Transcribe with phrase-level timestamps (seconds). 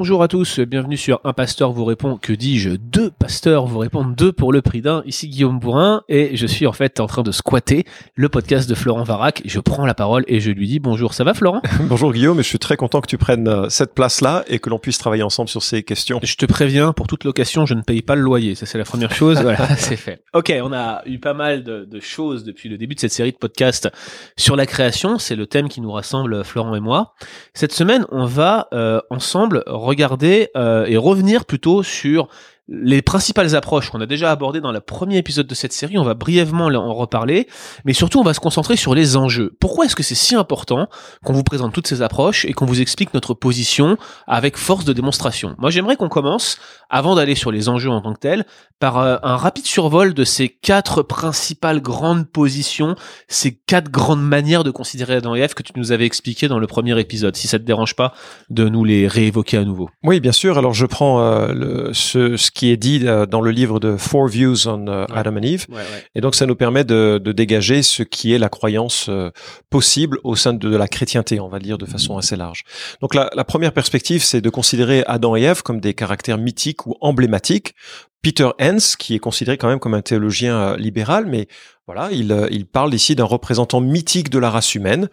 [0.00, 4.14] Bonjour à tous, bienvenue sur Un Pasteur vous répond, que dis-je Deux pasteurs vous répondent,
[4.14, 5.02] deux pour le prix d'un.
[5.04, 8.74] Ici Guillaume Bourrin et je suis en fait en train de squatter le podcast de
[8.74, 9.42] Florent Varac.
[9.44, 11.60] Je prends la parole et je lui dis bonjour, ça va Florent?
[11.82, 14.70] Bonjour Guillaume, et je suis très content que tu prennes euh, cette place-là et que
[14.70, 16.18] l'on puisse travailler ensemble sur ces questions.
[16.22, 18.84] Je te préviens, pour toute location, je ne paye pas le loyer, ça c'est la
[18.84, 20.22] première chose, voilà, c'est fait.
[20.32, 23.32] Ok, on a eu pas mal de, de choses depuis le début de cette série
[23.32, 23.90] de podcasts
[24.38, 27.12] sur la création, c'est le thème qui nous rassemble Florent et moi.
[27.52, 32.28] Cette semaine, on va euh, ensemble regarder euh, et revenir plutôt sur
[32.70, 36.04] les principales approches qu'on a déjà abordées dans le premier épisode de cette série, on
[36.04, 37.48] va brièvement en reparler,
[37.84, 39.56] mais surtout on va se concentrer sur les enjeux.
[39.58, 40.88] Pourquoi est-ce que c'est si important
[41.24, 44.92] qu'on vous présente toutes ces approches et qu'on vous explique notre position avec force de
[44.92, 45.56] démonstration?
[45.58, 48.46] Moi j'aimerais qu'on commence, avant d'aller sur les enjeux en tant que tels,
[48.78, 52.94] par euh, un rapide survol de ces quatre principales grandes positions,
[53.26, 56.60] ces quatre grandes manières de considérer Adam et Ève que tu nous avais expliqué dans
[56.60, 58.14] le premier épisode, si ça te dérange pas
[58.48, 59.90] de nous les réévoquer à nouveau.
[60.04, 60.56] Oui, bien sûr.
[60.56, 64.28] Alors je prends euh, ce, ce qui est dit euh, dans le livre de Four
[64.28, 65.66] Views on euh, Adam and Eve.
[66.14, 69.30] Et donc, ça nous permet de, de dégager ce qui est la croyance euh,
[69.70, 72.64] possible au sein de, de la chrétienté, on va dire de façon assez large.
[73.00, 76.86] Donc, la, la première perspective, c'est de considérer Adam et Ève comme des caractères mythiques
[76.86, 77.74] ou emblématiques.
[78.22, 81.48] Peter Hens, qui est considéré quand même comme un théologien libéral, mais
[81.86, 85.08] voilà, il, il parle ici d'un représentant mythique de la race humaine.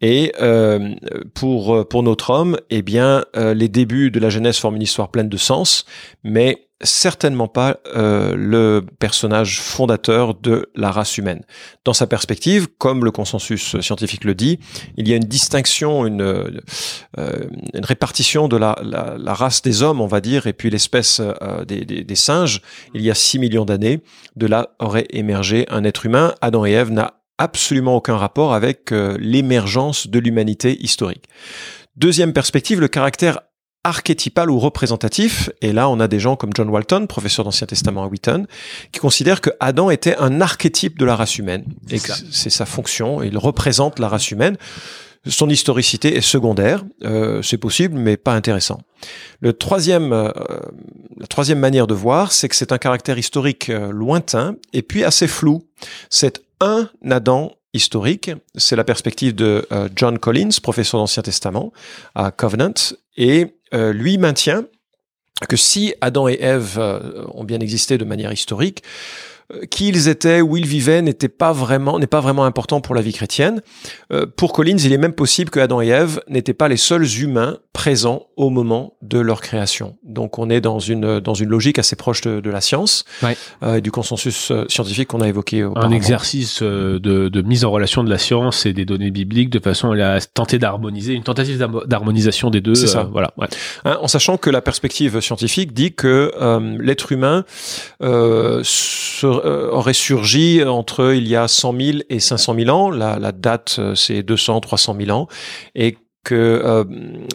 [0.00, 0.94] Et euh,
[1.34, 5.10] pour pour notre homme, eh bien, euh, les débuts de la Genèse forment une histoire
[5.10, 5.84] pleine de sens,
[6.22, 11.42] mais certainement pas euh, le personnage fondateur de la race humaine.
[11.84, 14.60] Dans sa perspective, comme le consensus scientifique le dit,
[14.96, 16.50] il y a une distinction, une, euh,
[17.74, 21.20] une répartition de la, la, la, race des hommes, on va dire, et puis l'espèce
[21.20, 22.62] euh, des, des, des, singes.
[22.94, 24.00] Il y a 6 millions d'années,
[24.36, 26.34] de là aurait émergé un être humain.
[26.40, 31.24] Adam et Ève n'a absolument aucun rapport avec euh, l'émergence de l'humanité historique.
[31.96, 33.40] Deuxième perspective, le caractère
[33.88, 38.04] archétypal ou représentatif, et là on a des gens comme John Walton, professeur d'Ancien Testament
[38.04, 38.46] à Wheaton,
[38.92, 42.66] qui considèrent que Adam était un archétype de la race humaine, et que c'est sa
[42.66, 44.56] fonction, il représente la race humaine.
[45.26, 48.80] Son historicité est secondaire, euh, c'est possible, mais pas intéressant.
[49.40, 50.30] Le troisième, euh,
[51.18, 55.02] la troisième manière de voir, c'est que c'est un caractère historique euh, lointain et puis
[55.04, 55.64] assez flou.
[56.08, 58.30] C'est un Adam historique.
[58.54, 61.72] C'est la perspective de euh, John Collins, professeur d'Ancien Testament
[62.14, 62.74] à Covenant,
[63.16, 64.64] et euh, lui maintient
[65.48, 68.82] que si Adam et Ève euh, ont bien existé de manière historique,
[69.70, 73.00] qui ils étaient, où ils vivaient, n'était pas vraiment, n'est pas vraiment important pour la
[73.00, 73.62] vie chrétienne.
[74.12, 77.06] Euh, pour Collins, il est même possible que Adam et Ève n'étaient pas les seuls
[77.20, 79.96] humains présents au moment de leur création.
[80.02, 83.36] Donc, on est dans une dans une logique assez proche de, de la science Ouais.
[83.62, 85.62] euh, et du consensus euh, scientifique qu'on a évoqué.
[85.62, 85.94] Un auparavant.
[85.94, 89.60] exercice euh, de, de mise en relation de la science et des données bibliques de
[89.60, 92.74] façon à tenter d'harmoniser, une tentative d'harmo- d'harmonisation des deux.
[92.74, 93.00] C'est ça.
[93.00, 93.32] euh, voilà.
[93.38, 93.46] Ouais.
[93.84, 97.44] Hein, en sachant que la perspective scientifique dit que euh, l'être humain
[98.02, 98.62] euh,
[99.24, 102.90] euh, aurait surgi entre il y a 100 000 et 500 000 ans.
[102.90, 105.28] La, la date, euh, c'est 200, 300 000 ans.
[105.74, 106.84] Et que euh,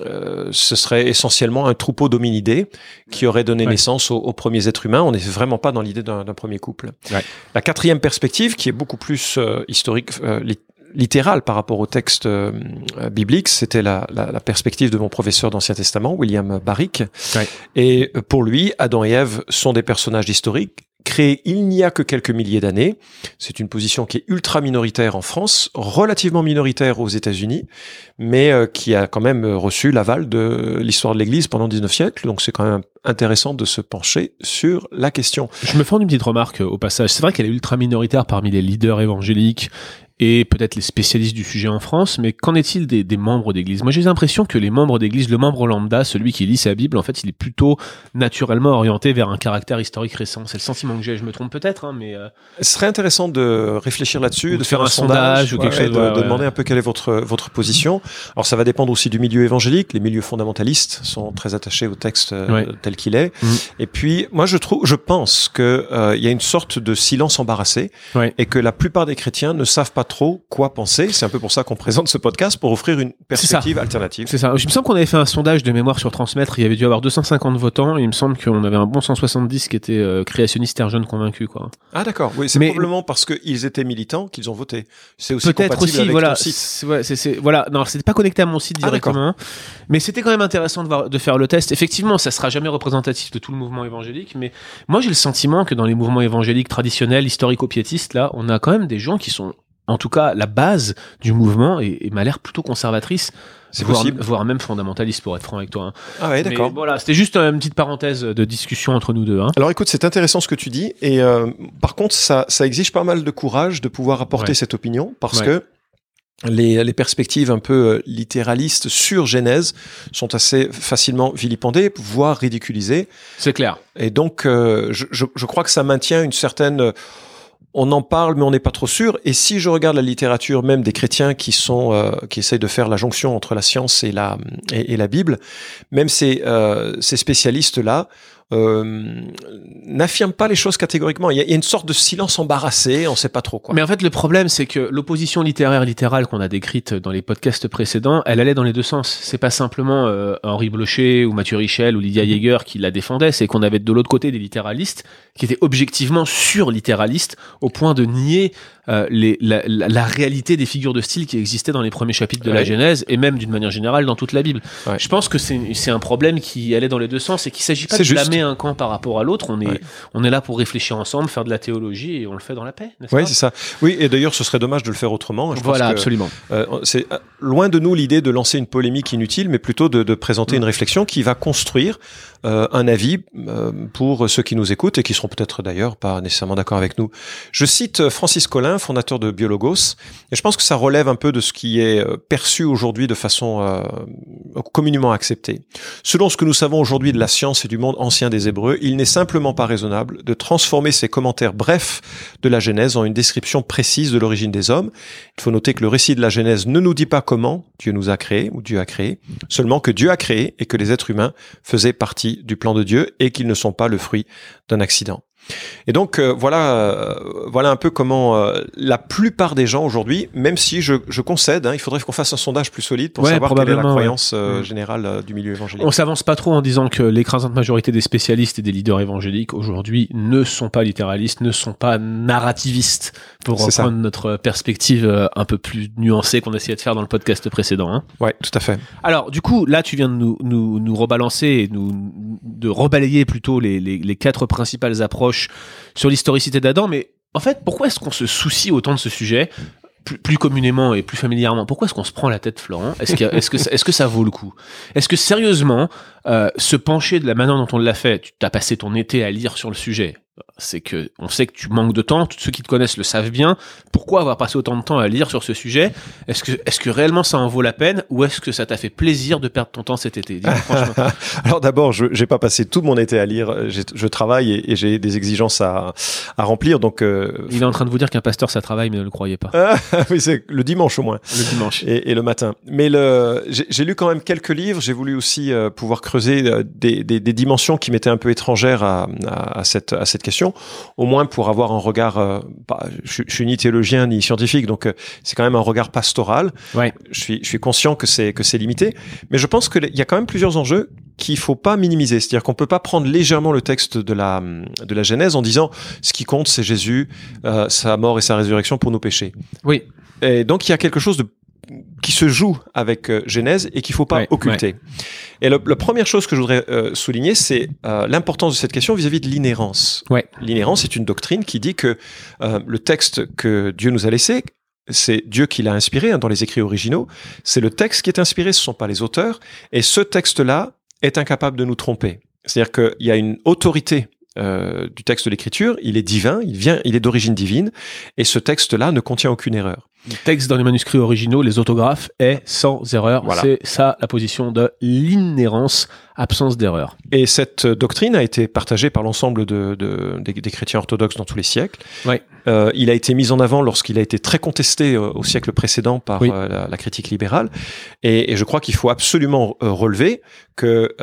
[0.05, 2.67] euh, ce serait essentiellement un troupeau d'hominidés
[3.09, 3.71] qui aurait donné Ouais.
[3.71, 5.01] naissance aux, aux premiers êtres humains.
[5.01, 6.91] On n'est vraiment pas dans l'idée d'un premier couple.
[7.11, 7.23] Ouais.
[7.55, 10.59] La quatrième perspective, qui est beaucoup plus euh, historique, euh, li-
[10.93, 12.51] littérale par rapport au texte euh,
[12.99, 17.01] euh, biblique, c'était la, la, la perspective de mon professeur d'Ancien Testament, William Barrick.
[17.35, 17.47] Ouais.
[17.75, 21.91] Et euh, pour lui, Adam et Ève sont des personnages historiques créés il n'y a
[21.91, 22.97] que quelques milliers d'années.
[23.37, 27.65] C'est une position qui est ultra minoritaire en France, relativement minoritaire aux États-Unis,
[28.17, 31.93] mais euh, qui a quand même euh, reçu l'aval de l'histoire de l'Église pendant 19
[31.93, 32.27] siècles.
[32.27, 35.49] Donc c'est quand même intéressant de se pencher sur la question.
[35.63, 37.09] Je me fais une petite remarque euh, au passage.
[37.09, 39.69] C'est vrai qu'elle est ultra minoritaire parmi les leaders évangéliques
[40.25, 43.83] et peut-être les spécialistes du sujet en France, mais qu'en est-il des, des membres d'église?
[43.83, 46.97] Moi, j'ai l'impression que les membres d'église, le membre lambda, celui qui lit sa Bible,
[46.97, 47.77] en fait, il est plutôt
[48.13, 50.43] naturellement orienté vers un caractère historique récent.
[50.45, 51.17] C'est le sentiment que j'ai.
[51.17, 52.29] Je me trompe peut-être, hein, mais euh,
[52.61, 55.91] Ce serait intéressant de réfléchir là-dessus, de, faire un, un sondage ou quelque ouais, chose,
[55.91, 56.23] de, ouais, de ouais.
[56.23, 58.01] demander un peu quelle est votre votre position.
[58.37, 59.91] Alors ça va dépendre aussi du milieu évangélique.
[59.91, 63.33] Les milieux fondamentalistes sont très attachés au texte euh, tel qu'il est.
[63.43, 63.57] Mhm.
[63.79, 66.95] Et puis moi je trouve, je pense que euh, il y a une sorte de
[66.95, 67.91] silence embarrassé
[68.37, 71.11] et que la plupart des chrétiens ne savent pas trop quoi penser.
[71.11, 74.27] C'est un peu pour ça qu'on présente ce podcast pour offrir une perspective alternative.
[74.29, 74.55] C'est ça.
[74.55, 76.59] Je me semble qu'on avait fait un sondage de mémoire sur Transmettre.
[76.59, 77.97] Il y avait dû avoir 250 votants.
[77.97, 81.07] Et il me semble qu'on avait un bon 170 qui étaient euh, créationnistes et jeunes
[81.07, 81.71] convaincus, quoi.
[81.93, 82.31] Ah d'accord.
[82.37, 84.85] Oui, c'est probablement parce qu'ils étaient militants qu'ils ont voté.
[85.17, 85.99] C'est aussi peut-être aussi.
[85.99, 86.35] Avec voilà.
[86.35, 86.85] Site.
[86.87, 87.67] Ouais, c'est, voilà.
[87.71, 89.33] Non, c'était pas connecté à mon site ah, directement,
[89.89, 91.71] mais c'était quand même intéressant de, voir, de faire le test.
[91.71, 94.51] Effectivement, ça sera jamais représentatif de tout le mouvement évangélique, mais
[94.87, 98.71] moi j'ai le sentiment que dans les mouvements évangéliques traditionnels, historico-piétistes, là, on a quand
[98.71, 99.53] même des gens qui sont
[99.87, 103.31] en tout cas la base du mouvement et, m'a l'air plutôt conservatrice.
[103.71, 104.21] C'est possible.
[104.21, 105.85] Voire même fondamentaliste pour être franc avec toi.
[105.85, 105.93] Hein.
[106.21, 106.71] Ah ouais, d'accord.
[106.71, 109.39] Voilà, c'était juste une petite parenthèse de discussion entre nous deux.
[109.39, 109.47] Hein.
[109.55, 111.47] Alors écoute, c'est intéressant ce que tu dis et euh,
[111.81, 115.41] par contre ça, ça exige pas mal de courage de pouvoir apporter cette opinion parce
[115.41, 115.63] que
[116.45, 119.73] les, les, perspectives un peu euh, littéralistes sur Genèse
[120.11, 123.07] sont assez facilement vilipendées, voire ridiculisées.
[123.37, 123.79] C'est clair.
[123.95, 126.91] Et donc, euh, je, je, je, crois que ça maintient une certaine
[127.73, 129.17] on en parle, mais on n'est pas trop sûr.
[129.25, 132.67] Et si je regarde la littérature même des chrétiens qui sont euh, qui essayent de
[132.67, 134.37] faire la jonction entre la science et la
[134.71, 135.39] et, la Bible,
[135.91, 138.09] même ces euh, ces spécialistes là
[138.53, 139.21] euh,
[139.85, 141.31] n'affirme pas les choses catégoriquement.
[141.31, 143.73] Il y, a, une sorte de silence embarrassé, on ne sait pas trop quoi.
[143.73, 147.21] Mais en fait, le problème, c'est que l'opposition littéraire littérale qu'on a décrite dans les
[147.21, 149.19] podcasts précédents, elle allait dans les deux sens.
[149.21, 153.31] C'est pas simplement euh, Henri Blocher ou Mathieu Richel ou Lydia Yeager qui la défendaient,
[153.31, 155.03] c'est qu'on avait de l'autre côté des littéralistes
[155.35, 158.53] qui étaient objectivement sur-littéralistes au point de nier
[158.89, 162.43] euh, les, la, la, réalité des figures de style qui existaient dans les premiers chapitres
[162.43, 164.61] de la Genèse et même d'une manière générale dans toute la Bible.
[164.97, 167.87] Je pense que c'est un problème qui allait dans les deux sens et qu'il s'agit
[167.87, 169.47] pas de blâmer un camp par rapport à l'autre.
[169.49, 169.81] On est,
[170.13, 172.63] on est là pour réfléchir ensemble, faire de la théologie et on le fait dans
[172.63, 172.91] la paix.
[173.11, 173.51] Oui, c'est ça.
[173.81, 175.55] Oui, et d'ailleurs, ce serait dommage de le faire autrement.
[175.55, 176.29] Je voilà, absolument.
[176.51, 180.03] Euh, c'est euh, loin de nous l'idée de lancer une polémique inutile, mais plutôt de,
[180.03, 180.57] de présenter mm.
[180.57, 181.99] une réflexion qui va construire
[182.45, 186.19] euh, un avis euh, pour ceux qui nous écoutent et qui seront peut-être d'ailleurs pas
[186.21, 187.09] nécessairement d'accord avec nous.
[187.51, 189.95] Je cite Francis Collin, fondateur de Biologos,
[190.31, 193.13] et je pense que ça relève un peu de ce qui est perçu aujourd'hui de
[193.13, 193.83] façon
[194.73, 195.61] communément acceptée.
[196.03, 198.77] Selon ce que nous savons aujourd'hui de la science et du monde ancien des Hébreux,
[198.81, 202.01] il n'est simplement pas raisonnable de transformer ces commentaires brefs
[202.41, 204.91] de la Genèse en une description précise de l'origine des hommes.
[205.37, 207.91] Il faut noter que le récit de la Genèse ne nous dit pas comment Dieu
[207.91, 210.91] nous a créés ou Dieu a créé, seulement que Dieu a créé et que les
[210.91, 211.33] êtres humains
[211.63, 214.25] faisaient partie du plan de Dieu et qu'ils ne sont pas le fruit
[214.69, 215.23] d'un accident.
[215.87, 217.15] Et donc euh, voilà, euh,
[217.47, 221.65] voilà un peu comment euh, la plupart des gens aujourd'hui, même si je, je concède,
[221.65, 224.33] hein, il faudrait qu'on fasse un sondage plus solide pour savoir quelle est la croyance
[224.33, 224.63] mm.
[224.63, 225.85] générale du milieu évangélique.
[225.85, 229.53] On s'avance pas trop en disant que l'écrasante majorité des spécialistes et des leaders évangéliques
[229.53, 233.13] aujourd'hui ne sont pas littéralistes, ne sont pas narrativistes,
[233.43, 237.49] pour reprendre notre perspective un peu plus nuancée qu'on essayait de faire dans le podcast
[237.49, 237.89] précédent.
[237.89, 238.03] Hein.
[238.19, 238.79] Ouais, tout à fait.
[239.03, 241.91] Alors du coup, là, tu viens de nous, nous, nous rebalancer et nous
[242.41, 245.32] de rebalayer plutôt les, les, les quatre principales approches
[245.95, 249.49] sur l'historicité d'Adam, mais en fait, pourquoi est-ce qu'on se soucie autant de ce sujet
[250.03, 252.93] plus, communément et plus familièrement, pourquoi est-ce qu'on se prend la tête, Florent?
[252.99, 254.53] Est-ce que, ça vaut le coup?
[254.95, 255.89] Est-ce que sérieusement,
[256.25, 259.23] euh, se pencher de la manière dont on l'a fait, tu t'as passé ton été
[259.23, 260.17] à lire sur le sujet,
[260.57, 263.03] c'est que on sait que tu manques de temps, tous ceux qui te connaissent le
[263.03, 263.57] savent bien.
[263.91, 265.93] Pourquoi avoir passé autant de temps à lire sur ce sujet?
[266.27, 268.77] Est-ce que, est-ce que réellement ça en vaut la peine ou est-ce que ça t'a
[268.77, 270.41] fait plaisir de perdre ton temps cet été?
[271.43, 273.69] Alors d'abord, je n'ai pas passé tout mon été à lire.
[273.69, 275.93] Je travaille et, j'ai des exigences à,
[276.37, 276.79] à remplir.
[276.79, 279.03] Donc euh, il est en train de vous dire qu'un pasteur ça travaille, mais ne
[279.03, 279.51] le croyez pas.
[280.09, 281.19] oui, c'est le dimanche au moins.
[281.37, 282.55] Le dimanche et, le matin.
[282.65, 284.81] Mais le, j'ai lu quand même quelques livres.
[284.81, 288.29] J'ai voulu aussi euh, pouvoir creuser euh, des, des, des, dimensions qui m'étaient un peu
[288.29, 290.53] étrangères à, à, à cette à cette question,
[290.97, 292.17] au moins pour avoir un regard.
[292.17, 292.39] Euh,
[293.03, 294.93] je, je, suis ni théologien ni scientifique, donc euh,
[295.23, 296.51] c'est quand même un regard pastoral.
[296.73, 296.93] Ouais.
[297.11, 298.95] Je suis, je suis conscient que c'est que c'est limité,
[299.29, 302.19] mais je pense qu'il y a quand même plusieurs enjeux qu'il faut pas minimiser.
[302.19, 305.69] C'est-à-dire qu'on peut pas prendre légèrement le texte de la de la Genèse en disant
[306.01, 307.09] ce qui compte c'est Jésus,
[307.45, 309.33] euh, sa mort et sa résurrection pour nos péchés.
[309.63, 309.83] Oui.
[310.21, 311.27] Et donc il y a quelque chose de
[312.01, 314.75] qui se joue avec euh, Genèse et qu'il faut pas occulter.
[315.41, 318.95] Et la première chose que je voudrais euh, souligner, c'est euh, l'importance de cette question
[318.95, 320.03] vis-à-vis de l'inhérence.
[320.09, 320.25] Ouais.
[320.41, 321.97] L'inhérence est une doctrine qui dit que
[322.41, 324.43] le texte que Dieu nous a laissé,
[324.89, 327.07] c'est Dieu qui l'a inspiré hein, dans les écrits originaux.
[327.43, 329.39] C'est le texte qui est inspiré, ce sont pas les auteurs.
[329.71, 332.19] Et ce texte-là est incapable de nous tromper.
[332.45, 336.81] C'est-à-dire qu'il y a une autorité du texte de l'écriture, il est divin, il vient,
[336.85, 337.71] il est d'origine divine,
[338.17, 339.89] et ce texte-là ne contient aucune erreur.
[340.07, 343.23] Le texte dans les manuscrits originaux, les autographes, est sans erreur.
[343.41, 346.97] C'est ça la position de l'inhérence, absence d'erreur.
[347.11, 351.25] Et cette doctrine a été partagée par l'ensemble de, de, des, des, chrétiens orthodoxes dans
[351.25, 351.79] tous les siècles.
[352.05, 352.21] Ouais.
[352.47, 355.51] Euh, il a été mis en avant lorsqu'il a été très contesté euh, au siècle
[355.51, 357.49] précédent par euh, la, la, critique libérale.
[358.01, 360.21] Et, et je crois qu'il faut absolument relever
[360.55, 360.95] que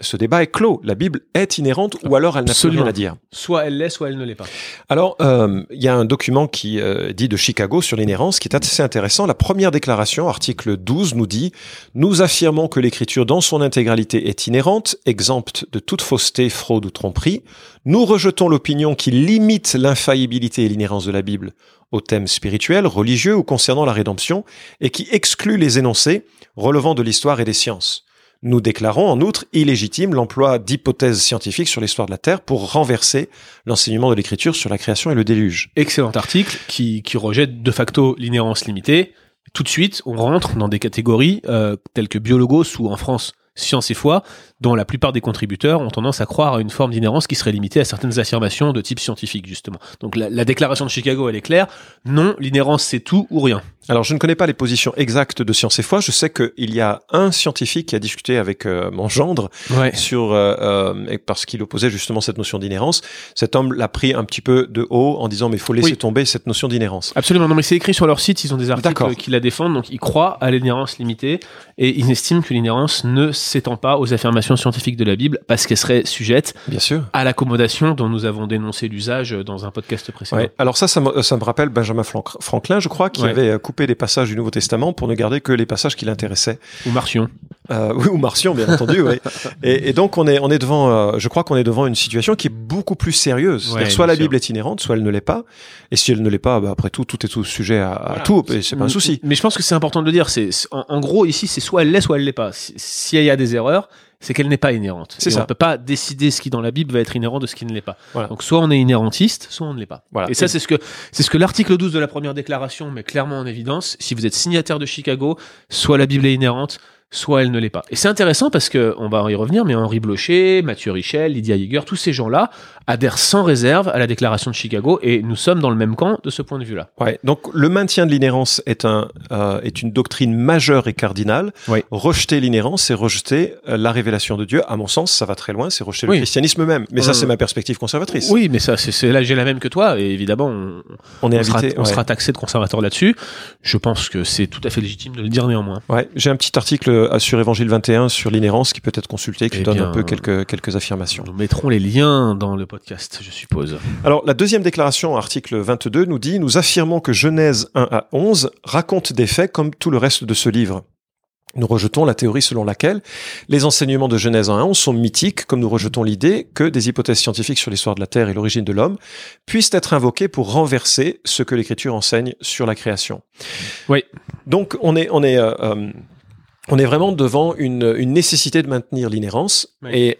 [0.00, 0.80] ce débat est clos.
[0.82, 3.14] La Bible est inhérente ou alors elle n'a plus rien à dire.
[3.30, 4.46] Soit elle l'est, soit elle ne l'est pas.
[4.88, 6.80] Alors, il y a un document qui
[7.14, 9.26] dit de Chicago sur l'inhérence l'inhérence qui est assez intéressant.
[9.26, 11.52] La première déclaration, article 12, nous dit
[11.94, 16.90] «Nous affirmons que l'écriture dans son intégralité est inhérente, exempte de toute fausseté, fraude ou
[16.90, 17.42] tromperie.
[17.84, 21.52] Nous rejetons l'opinion qui limite l'infaillibilité et l'inhérence de la Bible
[21.90, 24.44] aux thèmes spirituels, religieux ou concernant la rédemption,
[24.80, 28.04] et qui exclut les énoncés relevant de l'histoire et des sciences.
[28.42, 33.30] Nous déclarons en outre illégitime l'emploi d'hypothèses scientifiques sur l'histoire de la Terre pour renverser
[33.66, 35.70] l'enseignement de l'écriture sur la création et le déluge.
[35.74, 39.12] Excellent article qui, rejette de facto l'inhérence limitée.
[39.54, 43.32] Tout de suite, on rentre dans des catégories euh, telles que biologos ou en France
[43.58, 44.22] science et foi,
[44.60, 47.52] dont la plupart des contributeurs ont tendance à croire à une forme d'inhérence qui serait
[47.52, 49.78] limitée à certaines affirmations de type scientifique, justement.
[50.00, 51.66] Donc la, la déclaration de Chicago, elle est claire.
[52.04, 53.62] Non, l'inhérence, c'est tout ou rien.
[53.90, 56.00] Alors, je ne connais pas les positions exactes de Science et Foi.
[56.00, 59.94] Je sais qu'il y a un scientifique qui a discuté avec euh, mon gendre Ouais.
[59.94, 63.00] sur euh, euh, parce qu'il opposait justement cette notion d'inhérence.
[63.34, 65.92] Cet homme l'a pris un petit peu de haut en disant mais il faut laisser
[65.92, 65.96] Oui.
[65.96, 67.12] tomber cette notion d'inhérence.
[67.16, 69.72] Absolument, non mais c'est écrit sur leur site, ils ont des articles qui la défendent,
[69.74, 71.40] donc ils croient à l'inhérence limitée
[71.78, 75.66] et ils estiment que l'inhérence ne s'étend pas aux affirmations scientifiques de la Bible parce
[75.66, 77.02] qu'elle serait sujette Bien sûr.
[77.12, 80.40] à l'accommodation dont nous avons dénoncé l'usage dans un podcast précédent.
[80.42, 80.52] Ouais.
[80.58, 83.30] Alors ça, ça me, ça me rappelle Benjamin Frank- Franklin, je crois, qui Ouais.
[83.30, 86.04] avait euh, coupé des passages du Nouveau Testament pour ne garder que les passages qui
[86.04, 86.58] l'intéressaient.
[86.86, 87.28] Ou Martion.
[87.70, 89.00] Euh, oui, ou Martion, bien entendu.
[89.02, 89.16] oui.
[89.62, 91.94] Et, et donc on est, on est devant, euh, je crois qu'on est devant une
[91.94, 93.64] situation qui est beaucoup plus sérieuse.
[93.64, 94.16] C'est-à-dire Ouais, soit la.
[94.16, 95.44] Bible est inhérente, soit elle ne l'est pas.
[95.90, 98.06] Et si elle ne l'est pas, bah, après tout, tout est tout sujet à, à
[98.08, 98.22] Voilà.
[98.22, 98.44] tout.
[98.52, 99.20] Et c'est pas un souci.
[99.22, 100.28] Mais je pense que c'est important de le dire.
[100.30, 102.52] C'est en, en gros ici, c'est soit elle l'est, soit elle l'est pas.
[102.52, 103.88] Si- S'il y a des erreurs,
[104.20, 105.14] c'est qu'elle n'est pas inhérente.
[105.18, 105.42] C'est ça.
[105.42, 107.64] On peut pas décider ce qui dans la Bible va être inhérent de ce qui
[107.64, 107.96] ne l'est pas.
[108.14, 108.28] Voilà.
[108.28, 110.02] Donc soit on est inhérentiste, soit on ne l'est pas.
[110.10, 110.28] Voilà.
[110.30, 110.74] Et ça, c'est ce que
[111.12, 113.96] c'est ce que l'article 12 de la première déclaration met clairement en évidence.
[114.00, 117.70] Si vous êtes signataire de Chicago, soit la Bible est inhérente, soit elle ne l'est
[117.70, 117.82] pas.
[117.90, 121.56] Et c'est intéressant parce que on va y revenir, mais Henri Blocher, Mathieu Richel, Lydia
[121.56, 122.50] Yeager, tous ces gens-là
[122.86, 126.18] adhèrent sans réserve à la déclaration de Chicago et nous sommes dans le même camp
[126.22, 126.88] de ce point de vue-là.
[127.00, 127.18] Ouais.
[127.24, 131.52] Donc le maintien de l'inhérence est un euh, est une doctrine majeure et cardinale.
[131.68, 131.80] Oui.
[131.90, 134.62] Rejeter l'inhérence, c'est rejeter euh, la révélation de Dieu.
[134.68, 135.70] À mon sens, ça va très loin.
[135.70, 136.16] C'est rejeter Oui.
[136.16, 136.84] le christianisme même.
[136.92, 138.30] Mais ça, Euh, c'est ma perspective conservatrice.
[138.30, 140.82] Oui, mais ça, c'est là j'ai la même que toi, et évidemment, on,
[141.22, 141.84] On est on sera, on ouais.
[141.86, 143.16] sera taxé de conservateur là-dessus.
[143.62, 145.80] Je pense que c'est tout à fait légitime de le dire néanmoins.
[145.88, 149.50] Ouais, j'ai un petit article euh, sur Évangile 21 sur l'inhérence qui peut être consulté,
[149.50, 151.24] qui Eh donne bien, un peu quelques, quelques affirmations.
[151.26, 153.78] Nous mettrons les liens dans le podcast, je suppose.
[154.04, 158.50] Alors, la deuxième déclaration, article 22, nous dit Nous affirmons que Genèse 1 à 11
[158.64, 160.84] raconte des faits comme tout le reste de ce livre.
[161.54, 163.00] Nous rejetons la théorie selon laquelle
[163.48, 166.88] les enseignements de Genèse 1 à 11 sont mythiques, comme nous rejetons l'idée que des
[166.88, 168.96] hypothèses scientifiques sur l'histoire de la Terre et l'origine de l'homme
[169.46, 173.22] puissent être invoquées pour renverser ce que l'Écriture enseigne sur la création.
[173.88, 174.04] Oui.
[174.46, 175.90] Donc, on est, on est, euh, euh,
[176.70, 179.90] on est vraiment devant une, une nécessité de maintenir l'inhérence Oui.
[179.94, 180.18] et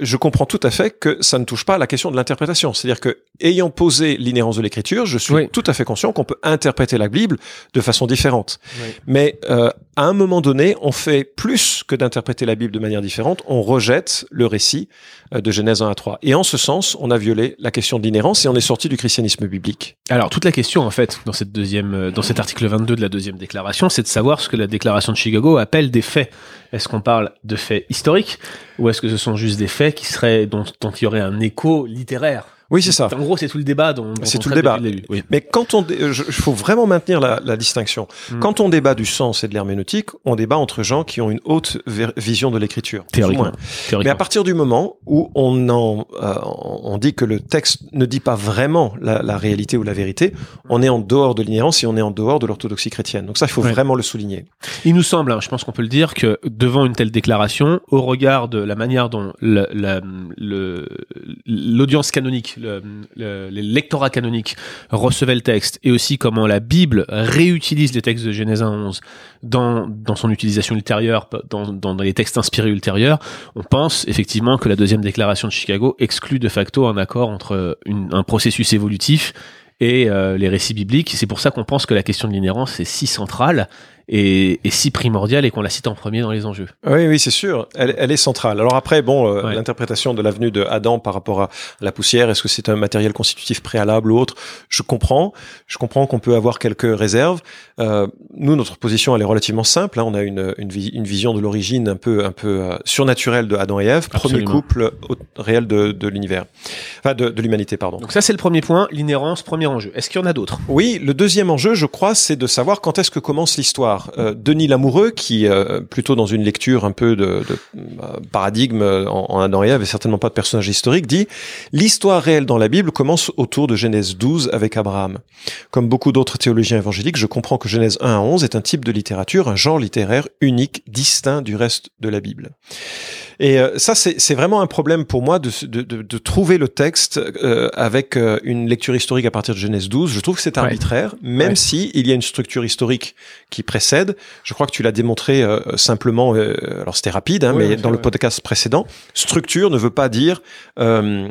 [0.00, 2.72] je comprends tout à fait que ça ne touche pas à la question de l'interprétation.
[2.72, 5.48] C'est-à-dire que, ayant posé l'inhérence de l'écriture, je suis Oui.
[5.52, 7.36] tout à fait conscient qu'on peut interpréter la Bible
[7.74, 8.58] de façon différente.
[8.82, 8.88] Oui.
[9.06, 13.00] Mais euh, à un moment donné, on fait plus que d'interpréter la Bible de manière
[13.02, 14.88] différente, on rejette le récit
[15.34, 16.18] euh, de Genèse 1 à 3.
[16.22, 18.88] Et en ce sens, on a violé la question de l'inhérence et on est sorti
[18.88, 19.96] du christianisme biblique.
[20.10, 23.00] Alors, toute la question, en fait, dans cette deuxième, euh, dans cet article 22 de
[23.00, 26.30] la deuxième déclaration, c'est de savoir ce que la déclaration de Chicago appelle des faits.
[26.72, 28.38] Est-ce qu'on parle de faits historiques
[28.78, 31.20] ou est-ce que ce sont juste des faits qui seraient, dont, dont il y aurait
[31.20, 32.44] un écho littéraire?
[32.70, 33.08] Oui, c'est ça.
[33.14, 33.94] En gros, c'est tout le débat
[34.24, 34.78] C'est tout le débat.
[35.08, 35.22] Oui.
[35.30, 38.06] Mais quand on, dé- euh, il faut vraiment maintenir la, la distinction.
[38.30, 38.40] Mm.
[38.40, 41.40] Quand on débat du sens et de l'herméneutique, on débat entre gens qui ont une
[41.44, 41.78] haute
[42.18, 43.04] vision de l'écriture.
[43.10, 43.44] Théoriquement.
[43.44, 43.52] moins.
[43.54, 44.12] Mais Théoriquement.
[44.12, 48.20] à partir du moment où on en, euh, on dit que le texte ne dit
[48.20, 50.34] pas vraiment la, la réalité ou la vérité,
[50.68, 53.24] on est en dehors de l'inhérence et on est en dehors de l'orthodoxie chrétienne.
[53.26, 53.72] Donc ça, il faut Ouais.
[53.72, 54.44] vraiment le souligner.
[54.84, 57.80] Il nous semble, hein, je pense qu'on peut le dire, que devant une telle déclaration,
[57.90, 60.00] au regard de la manière dont le- la-
[60.36, 60.86] le-
[62.58, 64.56] l'audience canonique,
[64.92, 68.70] le, le- texte, et aussi comment la Bible réutilise les textes de Genèse 1 à
[68.70, 69.00] 11
[69.42, 73.18] dans, son utilisation ultérieure, dans, les textes inspirés ultérieurs,
[73.54, 77.78] on pense effectivement que la deuxième déclaration de Chicago exclut de facto un accord entre
[77.86, 79.32] un processus évolutif
[79.80, 81.12] et euh, les récits bibliques.
[81.14, 83.68] C'est pour ça qu'on pense que la question de l'inhérence est si centrale
[84.08, 86.68] et, et si primordiale et qu'on la cite en premier dans les enjeux.
[86.86, 87.68] Oui, oui, c'est sûr.
[87.74, 88.58] Elle, elle est centrale.
[88.60, 89.54] Alors après, bon, euh, Ouais.
[89.54, 91.50] l'interprétation de l'avenue de Adam par rapport à
[91.80, 94.34] la poussière, est-ce que c'est un matériel constitutif préalable ou autre?
[94.68, 95.32] Je comprends.
[95.66, 97.40] Je comprends qu'on peut avoir quelques réserves.
[97.78, 100.00] Euh, nous, notre position, elle est relativement simple.
[100.00, 100.04] hein.
[100.06, 103.46] On a une, une, vi- une vision de l'origine un peu, un peu euh, surnaturelle
[103.48, 104.92] de Adam et Ève, premier couple
[105.36, 106.44] réel de, de l'univers,
[107.00, 107.98] enfin de, de l'humanité, pardon.
[107.98, 109.92] Donc ça c'est le premier point, l'inhérence, premier enjeu.
[109.94, 110.58] Est-ce qu'il y en a d'autres?
[110.68, 113.97] Oui, le deuxième enjeu, je crois, c'est de savoir quand est-ce que commence l'histoire.
[113.98, 118.20] Par euh, Denis Lamoureux, qui euh, plutôt dans une lecture un peu de, de euh,
[118.32, 121.26] paradigme en, en Adam et Ève, et certainement pas de personnage historique, dit
[121.72, 125.18] l'histoire réelle dans la Bible commence autour de Genèse 12 avec Abraham.
[125.70, 128.84] Comme beaucoup d'autres théologiens évangéliques, je comprends que Genèse 1 à 11 est un type
[128.84, 132.50] de littérature, un genre littéraire unique, distinct du reste de la Bible.
[133.40, 136.66] Et euh, ça, c'est vraiment un problème pour moi de, de, de, de trouver le
[136.68, 140.12] texte euh, avec euh, une lecture historique à partir de Genèse 12.
[140.12, 141.54] Je trouve que c'est arbitraire, même Ouais.
[141.54, 143.14] si il y a une structure historique
[143.50, 143.78] qui précède.
[144.44, 146.34] Je crois que tu l'as démontré euh, simplement.
[146.34, 150.08] euh, alors c'était rapide, hein, Ouais, mais dans le podcast précédent, structure ne veut pas
[150.08, 150.42] dire
[150.78, 151.28] euh,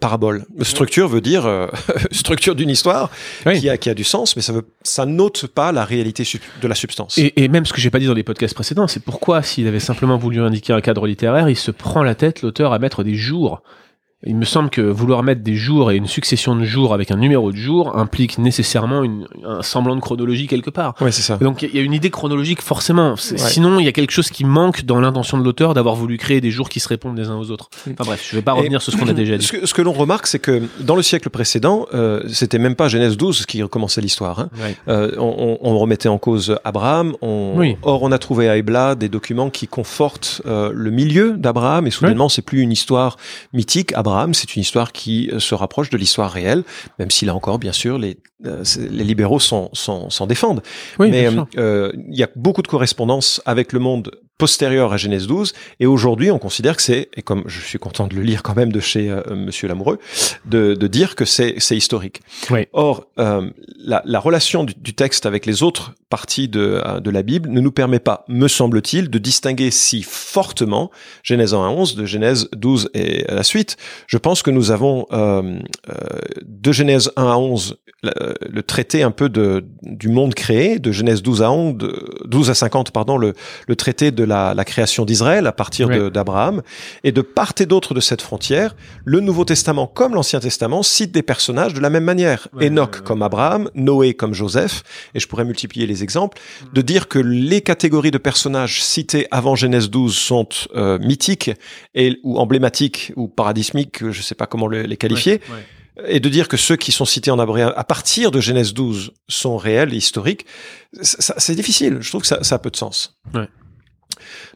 [0.00, 0.44] parabole.
[0.62, 1.48] Structure veut dire
[2.10, 3.10] structure d'une histoire
[3.46, 3.60] Oui.
[3.60, 6.24] qui a qui a du sens, mais ça veut ça n'ôte pas la réalité
[6.62, 7.18] de la substance.
[7.18, 9.66] Et, et même ce que j'ai pas dit dans les podcasts précédents, c'est pourquoi s'il
[9.66, 13.02] avait simplement voulu indiquer un cadre littéraire, il se prend la tête l'auteur à mettre
[13.04, 13.62] des jours.
[14.26, 17.16] Il me semble que vouloir mettre des jours et une succession de jours avec un
[17.16, 20.94] numéro de jours implique nécessairement une, un semblant de chronologie quelque part.
[21.00, 21.36] Ouais, c'est ça.
[21.36, 23.12] Donc il y a une idée chronologique forcément.
[23.12, 23.38] Ouais.
[23.38, 26.40] Sinon, il y a quelque chose qui manque dans l'intention de l'auteur d'avoir voulu créer
[26.40, 27.70] des jours qui se répondent les uns aux autres.
[27.90, 29.46] Enfin bref, je vais pas Et- revenir sur ce qu'on a déjà dit.
[29.46, 33.16] Ce que, l'on remarque, c'est que dans le siècle précédent, euh, c'était même pas Genèse
[33.16, 34.40] 12 qui recommençait l'histoire.
[34.40, 34.50] Hein.
[34.60, 34.76] Ouais.
[34.88, 37.14] Euh, on, remettait en cause Abraham.
[37.22, 37.76] On, Oui.
[37.82, 41.86] Or, on a trouvé à Ebla des documents qui confortent euh, le milieu d'Abraham.
[41.86, 43.18] Et soudainement, c'est plus une histoire
[43.52, 43.92] mythique.
[43.94, 46.64] Abraham, c'est une histoire qui euh, se rapproche de l'histoire réelle,
[46.98, 50.62] même si là encore, bien sûr, les, les libéraux s'en s'en- s'en défendent.
[50.98, 51.46] Oui, Mais sûr.
[51.56, 55.86] euh, il y a beaucoup de correspondance avec le monde postérieur à Genèse 12 et
[55.86, 58.70] aujourd'hui on considère que c'est et comme je suis content de le lire quand même
[58.70, 59.98] de chez euh, Monsieur Lamoureux
[60.44, 62.20] de, de dire que c'est c'est historique.
[62.50, 62.66] Oui.
[62.74, 67.10] Or euh, la, la relation du, du texte avec les autres parties de, euh, de
[67.10, 70.90] la Bible ne nous permet pas, me semble-t-il, de distinguer si fortement
[71.22, 73.78] Genèse 1 à 11 de Genèse 12 et la suite.
[74.06, 75.94] Je pense que nous avons euh, euh,
[76.44, 80.92] de Genèse 1 à 11 le, le traité un peu de, du monde créé, de
[80.92, 83.34] Genèse 12 à 11, de- 12 à 50, pardon, le,
[83.68, 86.10] le traité de la, la création d'Israël à partir Ouais.
[86.10, 86.62] d'Abraham.
[87.04, 91.12] Et de part et d'autre de cette frontière, le Nouveau Testament comme l'Ancien Testament cite
[91.12, 92.48] des personnages de la même manière.
[92.52, 94.82] Ouais, Enoch ouais, comme Abraham, Noé comme Joseph,
[95.14, 96.38] et je pourrais multiplier les exemples,
[96.72, 101.50] de dire que les catégories de personnages cités avant Genèse 12 sont euh, mythiques
[101.94, 105.40] et, ou emblématiques ou paradismiques, je sais pas comment le- les qualifier.
[106.06, 109.12] Et de dire que ceux qui sont cités en Abraham à partir de Genèse 12
[109.28, 110.46] sont réels et historiques,
[111.00, 111.98] c'est difficile.
[112.00, 113.18] Je trouve que ça, ça a peu de sens.
[113.34, 113.48] Ouais.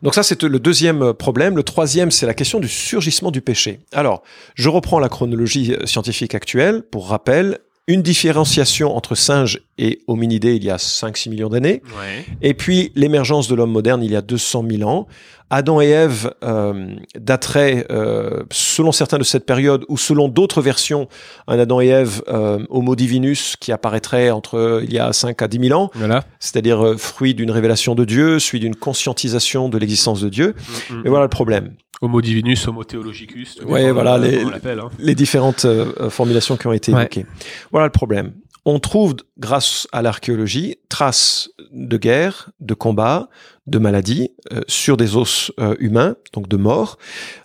[0.03, 1.57] Donc ça, c'est le deuxième problème.
[1.57, 3.81] Le troisième, c'est la question du surgissement du péché.
[3.93, 4.23] Alors,
[4.55, 6.83] je reprends la chronologie euh, scientifique actuelle.
[6.83, 11.83] Pour rappel, une différenciation entre singes et hominidés il y a 5-6 millions d'années.
[11.99, 12.25] Ouais.
[12.41, 15.07] Et puis l'émergence de l'homme moderne il y a 200 000 ans.
[15.51, 21.09] Adam et Ève euh, dateraient, euh, selon certains de cette période, ou selon d'autres versions,
[21.49, 25.49] un Adam et Ève euh, homo divinus qui apparaîtrait entre il y a 5 à
[25.49, 26.25] 10 000 ans, Voilà.
[26.39, 30.55] c'est-à-dire euh, fruit d'une révélation de Dieu, suivi d'une conscientisation de l'existence de Dieu.
[30.91, 31.73] Mm, Et voilà le problème.
[32.03, 33.57] Homo divinus, homo theologicus.
[33.59, 34.89] dépend, voilà, euh, les- hein.
[34.99, 37.01] les différentes euh, euh, formulations qui ont été Ouais.
[37.01, 37.27] évoquées.
[37.73, 38.33] Voilà le problème.
[38.65, 43.29] On trouve, grâce à l'archéologie, traces de guerre, de combats,
[43.67, 46.99] de maladies euh, sur des os euh, humains, donc de morts,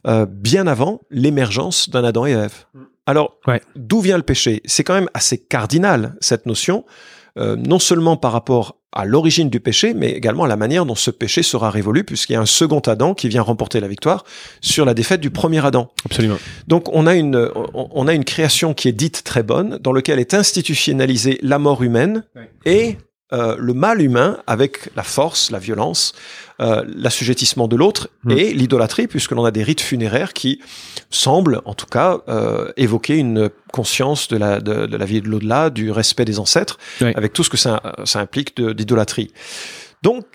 [0.07, 2.65] euh, bien avant l'émergence d'un Adam et Ève.
[2.73, 2.79] Mm.
[3.07, 3.61] Alors, Ouais.
[3.75, 4.61] d'où vient le péché?
[4.65, 6.85] C'est quand même assez cardinal, cette notion,
[7.37, 10.95] euh, non seulement par rapport à l'origine du péché, mais également à la manière dont
[10.95, 14.23] ce péché sera révolu, puisqu'il y a un second Adam qui vient remporter la victoire
[14.61, 15.91] sur la défaite du premier Adam.
[16.05, 16.37] Absolument.
[16.67, 20.19] Donc on a une on a une création qui est dite très bonne, dans lequel
[20.19, 22.23] est institutionnalisée la mort humaine
[22.65, 22.97] et
[23.33, 26.13] euh, le mal humain avec la force, la violence,
[26.61, 28.31] euh, l'assujettissement de l'autre Mm.
[28.31, 30.59] et l'idolâtrie, puisque l'on a des rites funéraires qui
[31.09, 35.27] semblent, en tout cas, euh, évoquer une conscience de la, de, de la vie de
[35.27, 39.31] l'au-delà, du respect des ancêtres, avec tout ce que ça, ça implique d'idolâtrie.
[40.01, 40.25] Donc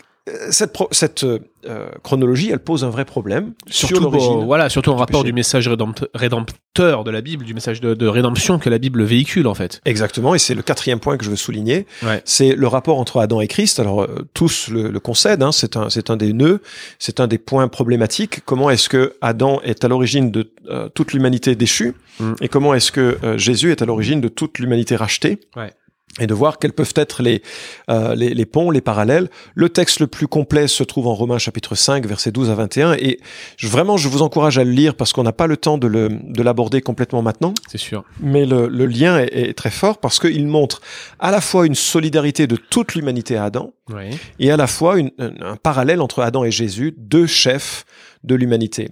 [0.50, 4.30] cette, pro- cette euh, chronologie, elle pose un vrai problème sur Surtout, l'origine.
[4.33, 5.33] pour- voilà, surtout en rapport péché.
[5.33, 9.02] du message rédempt- rédempteur de la Bible, du message de, de rédemption que la Bible
[9.02, 9.80] véhicule en fait.
[9.85, 11.87] Exactement, et c'est le quatrième point que je veux souligner.
[12.02, 12.22] Ouais.
[12.24, 13.80] C'est le rapport entre Adam et Christ.
[13.80, 16.61] Alors euh, tous le, le concèdent, hein, c'est un, c'est un des nœuds,
[16.98, 18.40] c'est un des points problématiques.
[18.44, 22.35] Comment est-ce que Adam est à l'origine de euh, toute l'humanité déchue, Mm.
[22.42, 25.72] et comment est-ce que euh, Jésus est à l'origine de toute l'humanité rachetée Ouais.
[26.18, 27.40] Et de voir quels peuvent être les,
[27.88, 29.31] euh, les, les ponts, les parallèles.
[29.55, 32.94] Le texte le plus complet se trouve en Romains chapitre 5, versets 12 à 21,
[32.94, 33.20] et
[33.57, 35.87] je, vraiment je vous encourage à le lire parce qu'on n'a pas le temps de
[35.87, 37.55] le- de l'aborder complètement maintenant.
[37.70, 38.05] C'est sûr.
[38.20, 40.81] Mais le, le lien est, est très fort parce qu'il montre
[41.20, 44.11] à la fois une solidarité de toute l'humanité à Adam Ouais.
[44.38, 47.85] et à la fois une- un, un parallèle entre Adam et Jésus, deux chefs
[48.25, 48.90] de l'humanité.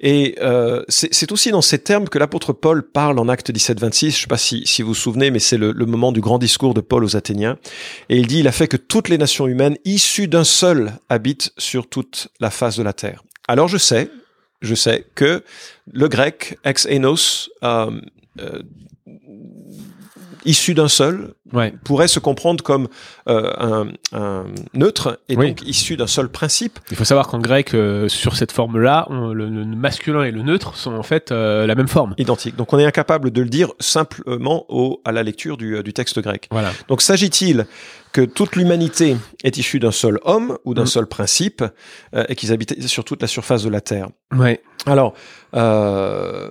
[0.00, 4.10] Et euh, c'est aussi dans ces termes que l'apôtre Paul parle en Acte 17, 26.
[4.10, 6.20] Je ne sais pas si, si vous vous souvenez, mais c'est le, le, moment du
[6.20, 7.58] grand discours de Paul aux Athéniens.
[8.08, 11.52] Et il dit, il a fait que toutes les nations humaines, issues d'un seul, habitent
[11.58, 13.24] sur toute la face de la terre.
[13.48, 14.10] Alors je sais,
[14.60, 15.42] je sais que
[15.92, 17.90] le grec ex enos euh,
[18.40, 18.62] euh,
[20.44, 21.74] issu d'un seul ouais.
[21.84, 22.88] pourrait se comprendre comme
[23.28, 25.48] euh, un, un, neutre et oui.
[25.48, 26.78] donc issu d'un seul principe.
[26.90, 30.76] Il faut savoir qu'en grec, euh, sur cette forme-là, le, le, masculin et le neutre
[30.76, 32.14] sont en fait euh, la même forme.
[32.18, 32.56] Identique.
[32.56, 36.20] Donc on est incapable de le dire simplement au, à la lecture du, du texte
[36.20, 36.48] grec.
[36.50, 36.72] Voilà.
[36.88, 37.66] Donc s'agit-il
[38.12, 40.86] que toute l'humanité est issue d'un seul homme ou d'un mmh.
[40.86, 41.64] seul principe
[42.14, 44.08] euh, et qu'ils habitaient sur toute la surface de la Terre?
[44.36, 44.62] Ouais.
[44.86, 45.14] Alors,
[45.54, 46.50] euh,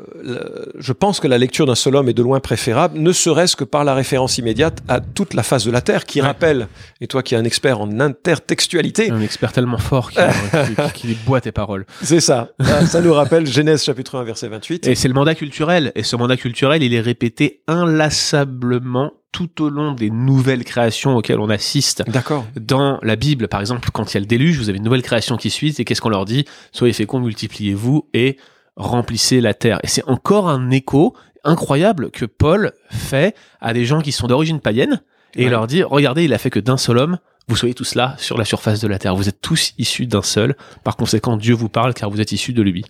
[0.78, 3.64] je pense que la lecture d'un seul homme est de loin préférable, ne serait-ce que
[3.64, 6.28] par la référence immédiate à toute la face de la Terre, qui ouais.
[6.28, 6.68] rappelle,
[7.02, 9.12] et toi qui es un expert en intertextualité...
[9.12, 10.20] Un expert tellement fort qui,
[10.94, 11.86] qui, qui boit tes paroles.
[12.02, 12.50] C'est ça.
[12.88, 14.88] ça nous rappelle Genèse chapitre 1, verset 28.
[14.88, 15.92] Et c'est le mandat culturel.
[15.96, 21.40] Et ce mandat culturel, il est répété inlassablement tout au long des nouvelles créations auxquelles
[21.40, 22.04] on assiste
[22.56, 23.48] dans la Bible.
[23.48, 25.76] Par exemple, quand il y a le déluge, vous avez une nouvelle création qui suit,
[25.78, 26.46] et qu'est-ce qu'on leur dit?
[26.72, 28.38] Soyez féconds, multipliez-vous et
[28.76, 29.80] remplissez la terre.
[29.84, 31.16] Et c'est encore un écho
[31.48, 35.02] incroyable que Paul fait à des gens qui sont d'origine païenne,
[35.36, 35.50] et ouais.
[35.50, 38.38] leur dit, regardez, il a fait que d'un seul homme, vous soyez tous là sur
[38.38, 39.16] la surface de la terre.
[39.16, 40.58] Vous êtes tous issus d'un seul.
[40.84, 42.84] Par conséquent, Dieu vous parle car vous êtes issus de lui.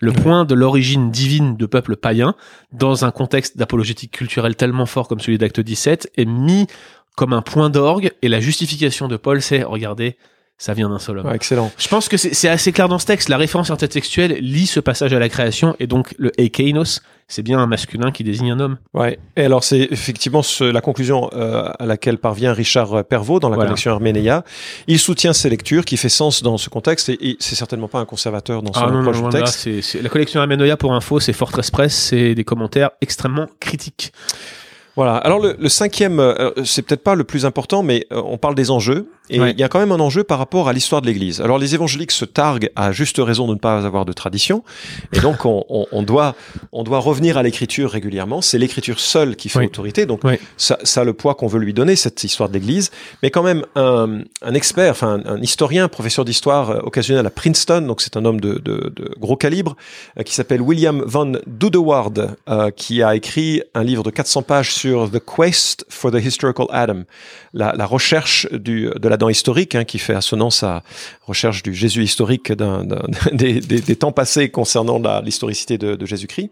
[0.00, 2.34] Le point de l'origine divine de peuples païens,
[2.72, 6.68] dans un contexte d'apologétique culturelle tellement fort comme celui d'Acte 17, est mis
[7.16, 10.16] comme un point d'orgue, et la justification de Paul, c'est, regardez,
[10.56, 11.26] ça vient d'un seul homme.
[11.26, 11.72] Ouais, excellent.
[11.76, 13.28] Je pense que c'est assez clair dans ce texte.
[13.28, 17.58] La référence intertextuelle lit ce passage à la création, et donc le Ekeinos, c'est bien
[17.58, 18.78] un masculin qui désigne un homme.
[18.94, 19.18] Ouais.
[19.36, 23.56] Et alors c'est effectivement ce, la conclusion euh, à laquelle parvient Richard Pervot dans la
[23.56, 23.68] voilà.
[23.68, 24.44] collection Arménéa.
[24.86, 28.00] Il soutient ces lectures qui fait sens dans ce contexte et, et c'est certainement pas
[28.00, 29.66] un conservateur dans son ah, non, approche non, du texte.
[29.66, 34.12] Là, la collection Arménéa pour info, c'est Fortress Press, c'est des commentaires extrêmement critiques.
[34.96, 35.16] Voilà.
[35.16, 38.56] Alors le, le cinquième, euh, c'est peut-être pas le plus important, mais euh, on parle
[38.56, 39.08] des enjeux.
[39.30, 39.52] Et ouais.
[39.52, 41.40] il y a quand même un enjeu par rapport à l'histoire de l'Église.
[41.40, 44.62] Alors les évangéliques se targuent à juste raison de ne pas avoir de tradition,
[45.12, 46.34] et donc on, on, on doit
[46.72, 48.40] on doit revenir à l'Écriture régulièrement.
[48.40, 49.66] C'est l'Écriture seule qui fait oui.
[49.66, 50.34] autorité, donc oui.
[50.56, 52.90] ça, ça a le poids qu'on veut lui donner cette histoire de l'Église.
[53.22, 57.30] Mais quand même un, un expert, enfin un, un, historien, professeur d'histoire euh, occasionnel à
[57.30, 59.76] Princeton, donc c'est un homme de, de, de gros calibre,
[60.18, 64.72] euh, qui s'appelle William Van Dudeward, euh, qui a écrit un livre de 400 pages
[64.72, 67.02] sur The Quest for the Historical Adam,
[67.54, 70.84] la, la recherche du, de historique, hein, qui fait assonance à
[71.26, 72.52] recherche du Jésus historique
[73.32, 76.50] des, des, des, temps passés concernant l'historicité de, de Jésus-Christ.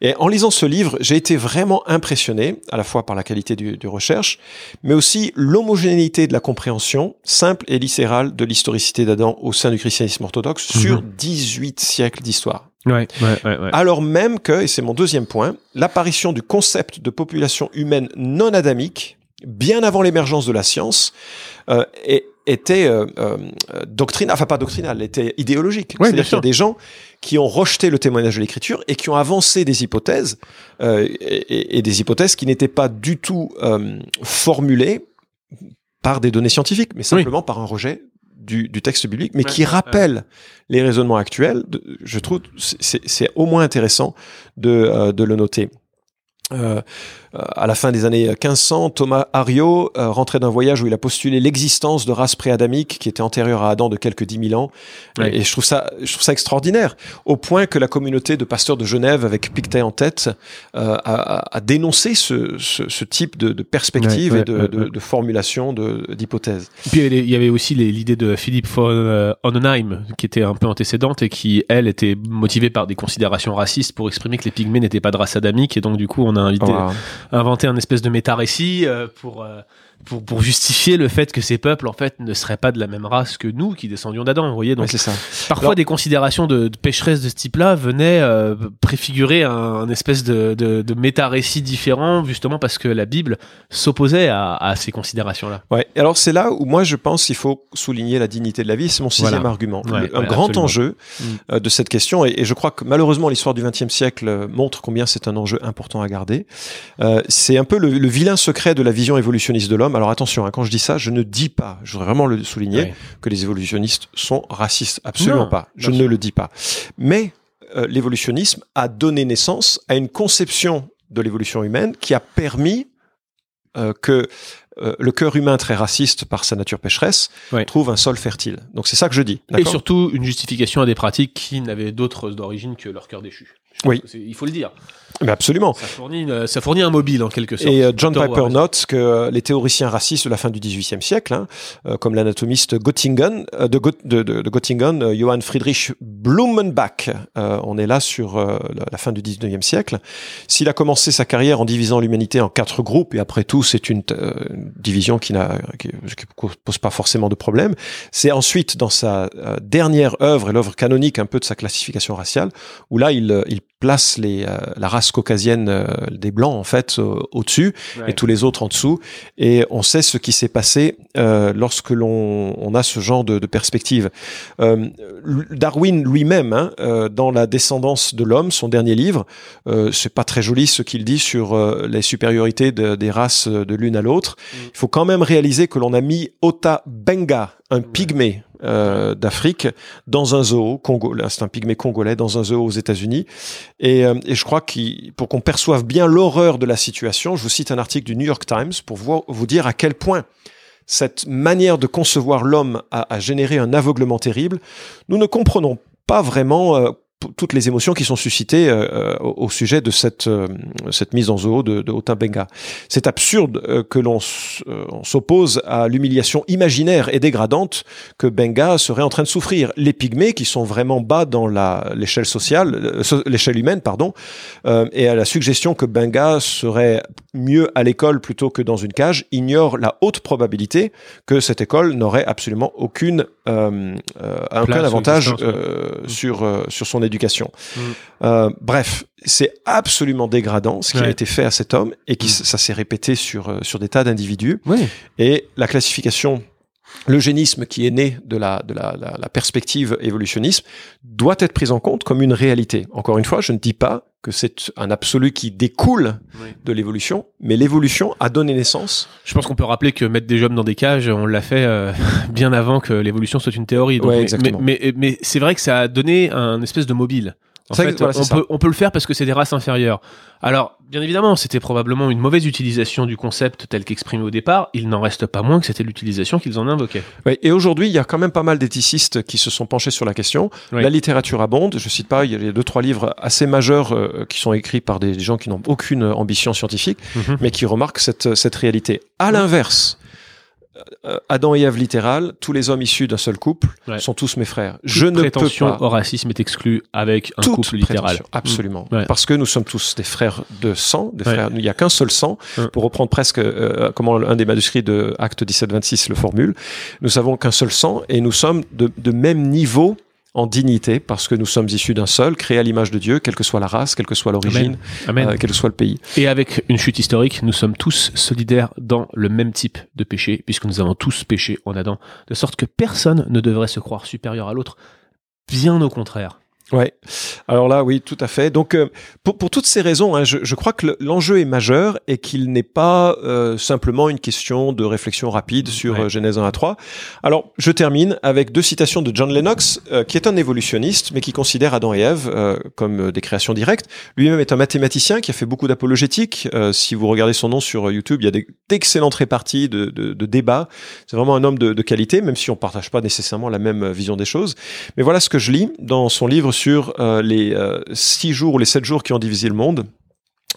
[0.00, 3.56] Et en lisant ce livre, j'ai été vraiment impressionné, à la fois par la qualité
[3.56, 4.38] du, du recherche,
[4.82, 9.78] mais aussi l'homogénéité de la compréhension simple et littérale de l'historicité d'Adam au sein du
[9.78, 10.78] christianisme orthodoxe mmh.
[10.78, 12.70] sur 18 siècles d'histoire.
[12.86, 17.00] Ouais, ouais, ouais, ouais, Alors même que, et c'est mon deuxième point, l'apparition du concept
[17.00, 21.12] de population humaine non adamique, bien avant l'émergence de la science,
[21.68, 21.84] euh,
[22.46, 23.36] était euh, euh,
[23.86, 25.96] doctrinale, enfin pas doctrinale, était idéologique.
[26.00, 26.76] Ouais, C'est-à-dire qu'il y a des gens
[27.20, 30.38] qui ont rejeté le témoignage de l'écriture et qui ont avancé des hypothèses,
[30.80, 35.06] euh, et, et, des hypothèses qui n'étaient pas du tout euh, formulées
[36.02, 37.44] par des données scientifiques, mais simplement oui.
[37.46, 38.02] par un rejet
[38.34, 40.22] du, du, texte biblique, mais ouais, qui rappelle ouais.
[40.70, 41.62] les raisonnements actuels.
[41.68, 44.14] De, je trouve c'est au moins intéressant
[44.56, 45.68] de, euh, de le noter.
[46.52, 50.94] Euh, à la fin des années 1500, Thomas Ario euh, rentrait d'un voyage où il
[50.94, 54.56] a postulé l'existence de races préadamiques qui étaient antérieures à Adam de quelques dix mille
[54.56, 54.72] ans.
[55.16, 55.36] Ouais.
[55.36, 58.76] Et je trouve ça, je trouve ça extraordinaire, au point que la communauté de pasteurs
[58.76, 60.28] de Genève, avec Pictet en tête,
[60.74, 65.00] euh, a, a, dénoncé ce, ce, ce, type de, de perspective et de, de, de
[65.00, 66.68] formulation d'hypothèses.
[66.90, 71.22] Puis il y avait aussi l'idée de Philippe von Onnenheim, qui était un peu antécédente
[71.22, 75.00] et qui, elle, était motivée par des considérations racistes pour exprimer que les pygmées n'étaient
[75.00, 75.76] pas de race adamique.
[75.76, 76.90] Et donc, du coup, on a invité, wow
[77.32, 79.60] inventer un espèce de méta-récit euh, pour, euh,
[80.04, 82.86] pour, pour justifier le fait que ces peuples en fait ne seraient pas de la
[82.86, 85.12] même race que nous qui descendions d'Adam vous voyez donc ouais, ça.
[85.48, 89.88] parfois Alors, des considérations de, de pécheresse de ce type-là venaient euh, préfigurer un, un,
[89.88, 94.90] espèce de, de, de méta-récit différent justement parce que la Bible s'opposait à, à, ces
[94.90, 98.68] considérations-là ouais alors c'est là où moi je pense qu'il faut souligner la dignité de
[98.68, 99.50] la vie c'est mon sixième voilà.
[99.50, 100.64] argument ouais, un ouais, grand absolument.
[100.64, 101.24] enjeu mm.
[101.52, 104.80] euh, de cette question et, et, je crois que malheureusement l'histoire du XXe siècle montre
[104.80, 106.46] combien c'est un enjeu important à garder
[107.00, 110.10] euh, c'est un peu le, le, vilain secret de la vision évolutionniste de l'homme alors
[110.10, 112.82] attention hein, quand je dis ça, je ne dis pas, je voudrais vraiment le souligner,
[112.82, 112.92] oui.
[113.20, 115.00] que les évolutionnistes sont racistes.
[115.04, 115.68] Absolument non, pas.
[115.76, 116.50] Je ne le dis pas.
[116.98, 117.32] Mais
[117.76, 122.88] euh, l'évolutionnisme a donné naissance à une conception de l'évolution humaine qui a permis
[123.76, 124.28] euh, que
[124.78, 127.30] euh, le cœur humain très raciste par sa nature pécheresse
[127.66, 128.58] trouve un sol fertile.
[128.74, 129.42] Donc c'est ça que je dis.
[129.56, 133.54] Et surtout une justification à des pratiques qui n'avaient d'autres origines que leur cœur déchu.
[133.74, 134.00] Je pense Oui.
[134.00, 134.70] que Il faut le dire.
[135.22, 135.74] Mais absolument.
[135.74, 137.70] Ça fournit, une- ça fournit un mobile en quelque sorte.
[137.72, 138.14] Et euh, John.
[138.14, 141.46] Piper note que euh, les théoriciens racistes de la fin du XVIIIe siècle, hein,
[141.86, 147.76] euh, comme l'anatomiste Göttingen, de, Gott- de, de- de Göttingen, Johann Friedrich Blumenbach, euh, on
[147.78, 148.58] est là sur euh,
[148.90, 149.98] la, fin du XIXe siècle,
[150.48, 153.90] s'il a commencé sa carrière en divisant l'humanité en quatre groupes, et après tout c'est
[153.90, 155.34] une, euh, une division qui
[155.78, 155.90] qui
[156.64, 157.74] pose pas forcément de problème,
[158.10, 159.28] c'est ensuite dans sa
[159.62, 162.50] dernière œuvre et l'œuvre canonique un peu de sa classification raciale,
[162.90, 166.98] où là il, il place les, euh, la race caucasienne euh, des blancs en fait
[166.98, 168.10] euh, au-dessus Ouais.
[168.10, 169.00] et tous les autres en dessous.
[169.38, 173.38] Et on sait ce qui s'est passé euh, lorsque l'on on a ce genre de,
[173.38, 174.10] de perspective.
[174.60, 174.86] Euh,
[175.50, 179.26] Darwin lui-même, hein, euh, dans La descendance de l'homme, son dernier livre,
[179.66, 183.48] euh, c'est pas très joli ce qu'il dit sur euh, les supériorités de- des races
[183.48, 184.36] de l'une à l'autre.
[184.52, 184.56] Mm.
[184.74, 189.68] Il faut quand même réaliser que l'on a mis Ota Benga, un pygmée euh, d'Afrique,
[190.06, 191.24] dans un zoo congolais.
[191.28, 193.26] C'est un pygmée congolais dans un zoo aux États-Unis.
[193.78, 197.42] Et, euh, et je crois qu'il, pour qu'on perçoive bien l'horreur de la situation, je
[197.42, 200.24] vous cite un article du New York Times pour vous, vous dire à quel point
[200.86, 204.60] cette manière de concevoir l'homme a, a généré un aveuglement terrible.
[205.08, 206.90] Nous ne comprenons pas vraiment euh,
[207.36, 210.48] toutes les émotions qui sont suscitées euh, euh, au, au sujet de cette, euh,
[210.90, 212.46] cette mise en zoo de, de Otambenga.
[212.88, 214.18] C'est absurde euh, que l'on
[214.68, 217.84] euh, s'oppose à l'humiliation imaginaire et dégradante
[218.18, 219.72] que Benga serait en train de souffrir.
[219.76, 221.46] Les pygmées, qui sont vraiment bas dans
[221.94, 224.14] l'échelle sociale, so- l'échelle humaine, pardon,
[224.66, 227.02] euh, et à la suggestion que Benga serait
[227.34, 230.90] mieux à l'école plutôt que dans une cage, ignore la haute probabilité
[231.26, 235.34] que cette école n'aurait absolument aucune, euh, euh, aucun avantage
[236.06, 237.09] sur, euh, sur son éducation.
[237.76, 237.80] Mm.
[238.24, 242.26] Euh, bref, c'est absolument dégradant ce qui a été fait à cet homme et qui
[242.26, 242.44] Mm.
[242.44, 244.60] ça s'est répété sur, euh, sur des tas d'individus.
[244.66, 244.88] Oui.
[245.18, 246.42] Et la classification,
[247.06, 250.64] l'eugénisme qui est né de la, de la, la, la perspective évolutionniste
[251.04, 252.86] doit être prise en compte comme une réalité.
[252.92, 256.48] Encore une fois, je ne dis pas que c'est un absolu qui découle Oui.
[256.64, 259.08] de l'évolution, mais l'évolution a donné naissance.
[259.24, 261.64] Je pense qu'on peut rappeler que mettre des hommes dans des cages, on l'a fait
[261.64, 261.92] euh,
[262.30, 263.96] bien avant que l'évolution soit une théorie.
[263.98, 264.58] Donc, Ouais, mais- exactement.
[264.60, 267.34] Mais, mais, mais c'est vrai que ça a donné un espèce de mobile.
[267.72, 270.00] Fait, voilà, on, peut, on peut le faire parce que c'est des races inférieures.
[270.42, 274.70] Alors, bien évidemment, c'était probablement une mauvaise utilisation du concept tel qu'exprimé au départ.
[274.74, 277.02] Il n'en reste pas moins que c'était l'utilisation qu'ils en invoquaient.
[277.26, 279.90] Ouais, et aujourd'hui, il y a quand même pas mal d'éthicistes qui se sont penchés
[279.90, 280.50] sur la question.
[280.72, 280.82] Oui.
[280.82, 281.76] La littérature abonde.
[281.78, 284.80] Je cite pas, il y a deux, trois livres assez majeurs euh, qui sont écrits
[284.80, 287.36] par des gens qui n'ont aucune ambition scientifique, Mhm.
[287.40, 289.00] mais qui remarquent cette, cette réalité.
[289.18, 289.98] À l'inverse,
[291.28, 293.98] Adam et Ève littéral, tous les hommes issus d'un seul couple Ouais.
[293.98, 294.74] sont tous mes frères.
[294.74, 295.76] Toute Je ne peux pas.
[295.80, 298.02] au racisme est exclue avec un toute couple littéral.
[298.16, 298.88] prétention, Absolument.
[298.92, 299.04] Ouais.
[299.06, 301.34] Parce que nous sommes tous des frères de sang, des Ouais.
[301.34, 302.38] frères, il n'y a qu'un seul sang.
[302.72, 306.54] Pour reprendre presque euh, comment un des manuscrits de Acte 17-26 le formule,
[307.00, 309.96] nous savons qu'un seul sang et nous sommes de, de même niveau
[310.34, 313.34] en dignité parce que nous sommes issus d'un seul, créés à l'image de Dieu, quelle
[313.34, 315.98] que soit la race, quelle que soit l'origine, euh, quel que soit le pays.
[316.16, 320.42] Et avec une chute historique, nous sommes tous solidaires dans le même type de péché,
[320.44, 324.06] puisque nous avons tous péché en Adam, de sorte que personne ne devrait se croire
[324.06, 324.76] supérieur à l'autre,
[325.48, 326.40] bien au contraire.
[326.72, 326.92] Ouais.
[327.48, 328.50] Alors là, oui, tout à fait.
[328.50, 328.88] Donc, euh,
[329.24, 332.18] pour, pour toutes ces raisons, hein, je, je crois que le- l'enjeu est majeur et
[332.18, 336.00] qu'il n'est pas euh, simplement une question de réflexion rapide sur Ouais.
[336.02, 336.76] euh, Genèse 1 à 3.
[337.24, 341.32] Alors, je termine avec deux citations de John Lennox, qui est un évolutionniste, mais qui
[341.32, 342.30] considère Adam et Ève
[342.76, 343.86] comme des créations directes.
[344.16, 346.48] Lui-même est un mathématicien qui a fait beaucoup d'apologétique.
[346.72, 350.26] Si vous regardez son nom sur YouTube, il y a d'excellentes réparties de, de, de
[350.26, 350.68] débats.
[351.06, 353.90] C'est vraiment un homme de, de qualité, même si on partage pas nécessairement la même
[353.90, 354.54] vision des choses.
[354.96, 358.54] Mais voilà ce que je lis dans son livre sur euh, les euh, six jours
[358.54, 359.86] ou les sept jours qui ont divisé le monde.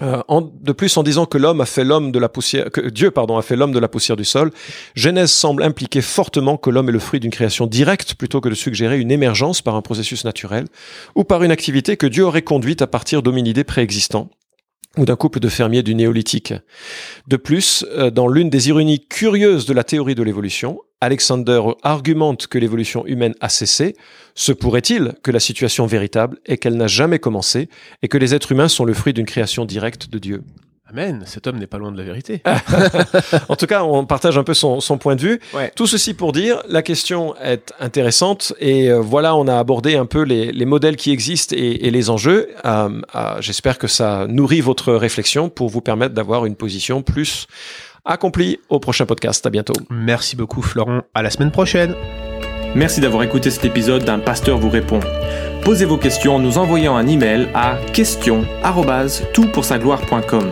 [0.01, 3.11] Euh, en- de plus, en disant que l'homme a fait l'homme de la poussière, Dieu,
[3.11, 4.51] pardon, a fait l'homme de la poussière du sol,
[4.95, 8.55] Genèse semble impliquer fortement que l'homme est le fruit d'une création directe plutôt que de
[8.55, 10.65] suggérer une émergence par un processus naturel
[11.13, 14.29] ou par une activité que Dieu aurait conduite à partir d'hominidés préexistants
[14.97, 16.53] ou d'un couple de fermiers du néolithique.
[17.27, 22.47] De plus, euh, dans l'une des ironies curieuses de la théorie de l'évolution, Alexander argumente
[22.47, 23.95] que l'évolution humaine a cessé.
[24.36, 27.69] Se pourrait-il que la situation véritable est qu'elle n'a jamais commencé
[28.01, 30.43] et que les êtres humains sont le fruit d'une création directe de Dieu?
[30.89, 32.41] Amen, cet homme n'est pas loin de la vérité.
[33.50, 35.39] En tout cas, on partage un peu son, son point de vue.
[35.54, 35.72] Ouais.
[35.76, 40.06] Tout ceci pour dire, la question est intéressante et euh, voilà, on a abordé un
[40.06, 42.50] peu les, les modèles qui existent et, et les enjeux.
[42.65, 47.48] Euh, euh, J'espère que ça nourrit votre réflexion pour vous permettre d'avoir une position plus
[48.06, 49.46] accomplie au prochain podcast.
[49.46, 49.74] À bientôt.
[49.89, 51.96] Merci beaucoup Florent, à la semaine prochaine.
[52.76, 55.00] Merci d'avoir écouté cet épisode d'un pasteur vous répond.
[55.63, 60.52] Posez vos questions en nous envoyant un email à questions@toutpoursagloire.com.